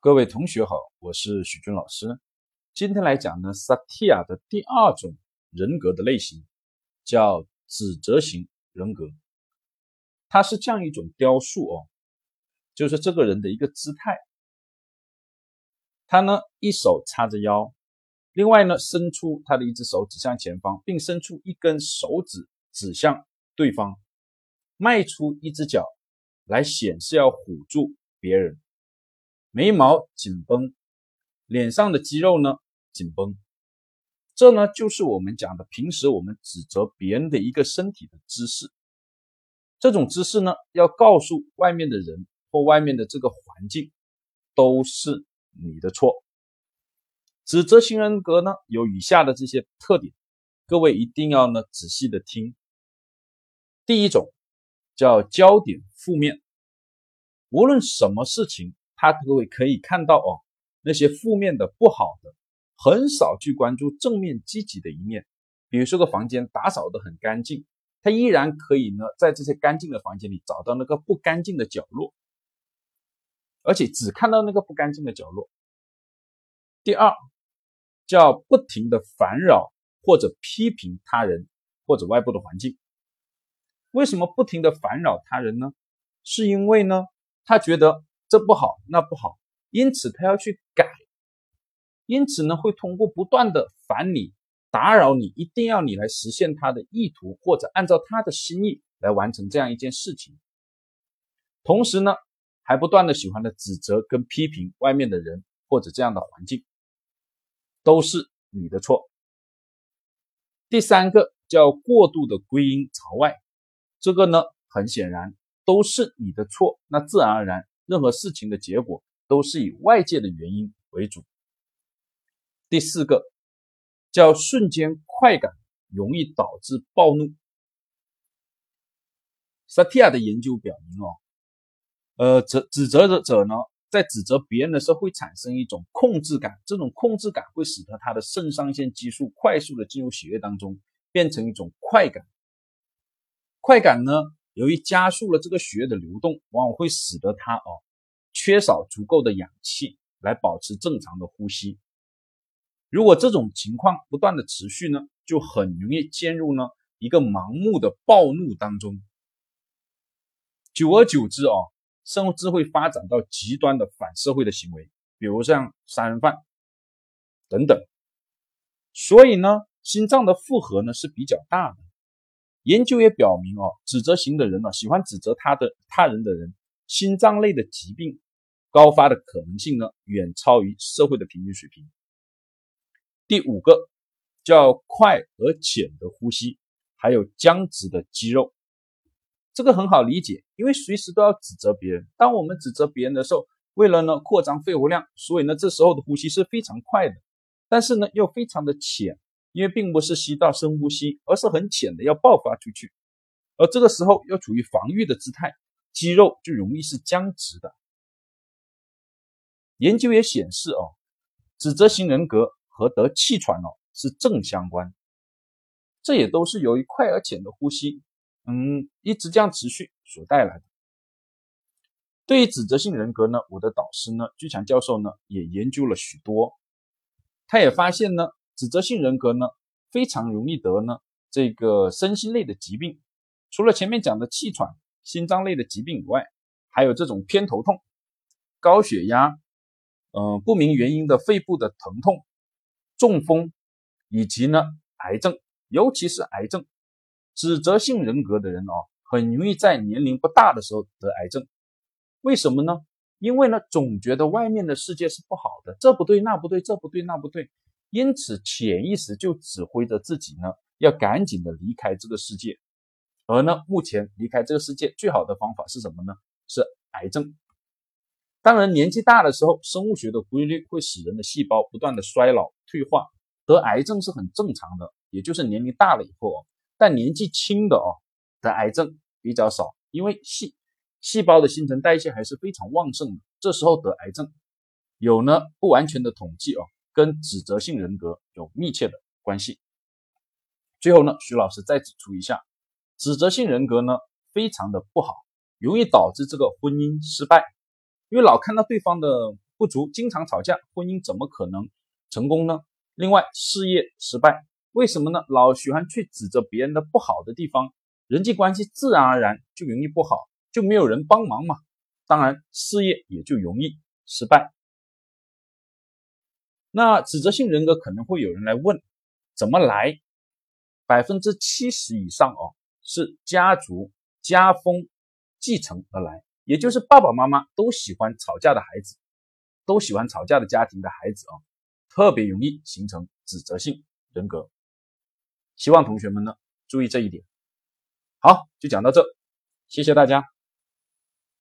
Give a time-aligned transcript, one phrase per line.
[0.00, 2.20] 各位同学好，我是许军老师。
[2.72, 5.16] 今天来讲呢，萨提亚的第二种
[5.50, 6.46] 人格的类型
[7.02, 9.06] 叫指责型人格。
[10.28, 11.88] 它是这样一种雕塑哦，
[12.76, 14.16] 就是这个人的一个姿态。
[16.06, 17.74] 他呢一手叉着腰，
[18.34, 23.26] 另外呢伸出他的一只手指向前方，并伸出一根手指指向
[23.56, 23.98] 对方，
[24.76, 25.84] 迈出一只脚
[26.44, 28.60] 来显示要唬住别人。
[29.50, 30.74] 眉毛紧绷，
[31.46, 32.56] 脸上的肌肉呢
[32.92, 33.36] 紧绷，
[34.34, 38.70] 这呢就是我们讲的平时我们指责别人的一个身体的姿势。
[39.78, 43.90] 这种姿势呢，要告诉外面的人或外面的这个环境，
[44.54, 46.22] 都是你的错。
[47.44, 50.12] 指责型人格呢有以下的这些特点，
[50.66, 52.54] 各位一定要呢仔细的听。
[53.86, 54.32] 第一种
[54.94, 56.42] 叫焦点负面，
[57.48, 58.74] 无论什么事情。
[59.00, 60.42] 他各位可以看到哦，
[60.82, 62.34] 那些负面的、不好的，
[62.76, 65.24] 很少去关注正面积极的一面。
[65.68, 67.64] 比如说个房间打扫的很干净，
[68.02, 72.12] 他依然可以呢，在这些干净的房间里找到那个不干净的角落，
[73.62, 75.48] 而且只看到那个不干净的角落。
[76.82, 77.14] 第二，
[78.04, 79.72] 叫不停的烦扰
[80.02, 81.46] 或者批评他人
[81.86, 82.76] 或者外部的环境。
[83.92, 85.72] 为什么不停的烦扰他人呢？
[86.24, 87.04] 是因为呢，
[87.44, 88.02] 他觉得。
[88.28, 89.38] 这不好，那不好，
[89.70, 90.86] 因此他要去改，
[92.06, 94.34] 因此呢，会通过不断的烦你、
[94.70, 100.38] 打扰你，一定要你来实现他的意图，或者按照他的心意来完成这样一件事情。
[101.64, 102.14] 同时呢，
[102.62, 106.64] 还不断的喜欢的指责跟批评外面的人或者这样的环境，
[107.82, 109.08] 都是你的错。
[110.68, 113.36] 第三个叫过度的归因朝外，
[114.00, 117.66] 这个呢，很显然都是你的错，那自然而然。
[117.88, 121.24] 任何事情的结果都是以外界的原因为主。
[122.68, 123.24] 第四个
[124.12, 125.52] 叫瞬间快感，
[125.88, 127.32] 容易导致暴怒。
[129.66, 131.16] 萨提亚的研究表明，哦，
[132.16, 133.54] 呃，指指责者者呢，
[133.88, 140.78] 在指责别人的时候会产生一种控制感，这种控制感会使得他的肾上腺激素快速的进入血液当中，
[141.10, 142.26] 变成一种快感。
[143.60, 144.12] 快感呢？
[144.58, 147.78] 由于加速了这个血液的流动，往往会使得他哦
[148.32, 151.78] 缺少足够的氧气来保持正常的呼吸。
[152.90, 159.00] 如果这种情况不断的持续呢，就很容易陷入呢一个盲目的暴怒当中。
[160.74, 161.70] 久而久之哦，
[162.04, 166.34] 甚至会发展到极端的反社会的行为，比如像杀人犯
[167.48, 167.80] 等等。
[168.92, 171.78] 所以呢，心脏的负荷呢是比较大的。
[172.68, 176.52] 研究也表明，哦，指责型的人呢，喜欢指责他的他人的人，
[176.86, 178.20] 心脏类的疾病
[178.70, 181.88] 高发的可能性呢，远超于社会的平均水平。
[183.26, 183.88] 第五个
[184.44, 186.58] 叫快而浅的呼吸，
[186.94, 188.52] 还有僵直的肌肉，
[189.54, 192.06] 这个很好理解，因为随时都要指责别人。
[192.18, 197.14] 当我们指责别人的时候，为了呢扩张肺活量，所以呢这时候的呼吸是非常快的，
[197.66, 199.18] 但是呢又非常的浅。
[199.58, 202.92] 因为并不是吸到深呼吸，而是很浅的要爆发出去，
[203.56, 205.52] 而这个时候要处于防御的姿态，
[205.92, 207.74] 肌肉就容易是僵直的。
[209.78, 210.94] 研究也显示哦，
[211.58, 214.94] 指责型人格和得气喘哦是正相关，
[216.04, 218.04] 这也都是由于快而浅的呼吸，
[218.46, 220.64] 嗯，一直这样持续所带来的。
[222.26, 226.56] 对于指责性人格呢，我的导师呢，居强教授呢也研究了许多，
[227.48, 228.28] 他也发现呢。
[228.58, 229.46] 指责性人格呢，
[229.92, 230.98] 非常容易得呢
[231.30, 233.00] 这个身心类的疾病，
[233.52, 234.74] 除了前面讲的气喘、
[235.04, 236.24] 心脏类的疾病以外，
[236.68, 237.80] 还有这种偏头痛、
[238.58, 239.38] 高血压，
[240.10, 242.24] 嗯，不明原因的肺部的疼痛、
[242.96, 243.52] 中风，
[244.08, 244.64] 以及呢
[244.96, 245.38] 癌症，
[245.68, 246.66] 尤其是癌症。
[247.36, 251.46] 指责性人格的人哦，很容易在年龄不大的时候得癌症，
[252.22, 252.80] 为什么呢？
[253.20, 257.48] 因为呢总觉得外面的世界是不好的，这不对那不对，这不对那不对。
[257.90, 262.58] 因此，潜意识就指挥着自己呢，要赶紧的离开这个世界。
[263.26, 266.14] 而呢，目前离开这个世界最好的方法是什么呢？
[266.48, 266.62] 是
[266.92, 267.36] 癌症。
[268.40, 273.06] 当然，年纪大的时候，生物学的规律会使人的细胞不断的衰老退化，
[273.44, 274.92] 得癌症是很正常的。
[275.10, 276.46] 也就是年龄大了以后哦，
[276.76, 277.96] 但年纪轻的哦，
[278.40, 280.54] 得癌症比较少，因为细
[281.00, 283.20] 细胞的新陈代谢还是非常旺盛的。
[283.40, 284.32] 这时候得癌症
[284.98, 286.62] 有呢不完全的统计哦。
[286.98, 289.60] 跟指责性人格有密切的关系。
[290.80, 292.42] 最后呢，徐老师再指出一下，
[292.96, 293.98] 指责性人格呢
[294.32, 295.14] 非常的不好，
[295.58, 297.44] 容易导致这个婚姻失败，
[298.08, 299.08] 因为老看到对方的
[299.56, 301.68] 不足，经常吵架，婚姻怎么可能
[302.10, 302.62] 成功呢？
[302.96, 305.20] 另外，事业失败，为什么呢？
[305.28, 307.72] 老喜欢去指责别人的不好的地方，
[308.08, 310.16] 人际关系自然而然就容易不好，
[310.50, 311.54] 就没有人帮忙嘛。
[312.08, 314.52] 当然，事业也就容易失败。
[316.70, 318.82] 那指责性人格可能会有人来问，
[319.34, 320.00] 怎么来？
[320.86, 323.92] 百分之七十以上哦，是家族
[324.22, 324.88] 家风
[325.38, 328.96] 继承而来，也就是爸爸妈妈都喜欢吵架的孩子，
[329.66, 331.36] 都喜欢吵架的家庭的孩子啊，
[331.90, 333.84] 特别容易形成指责性
[334.14, 334.48] 人格。
[335.56, 336.34] 希望同学们呢
[336.68, 337.22] 注意这一点。
[338.18, 339.04] 好，就讲到这，
[339.68, 340.37] 谢谢大家。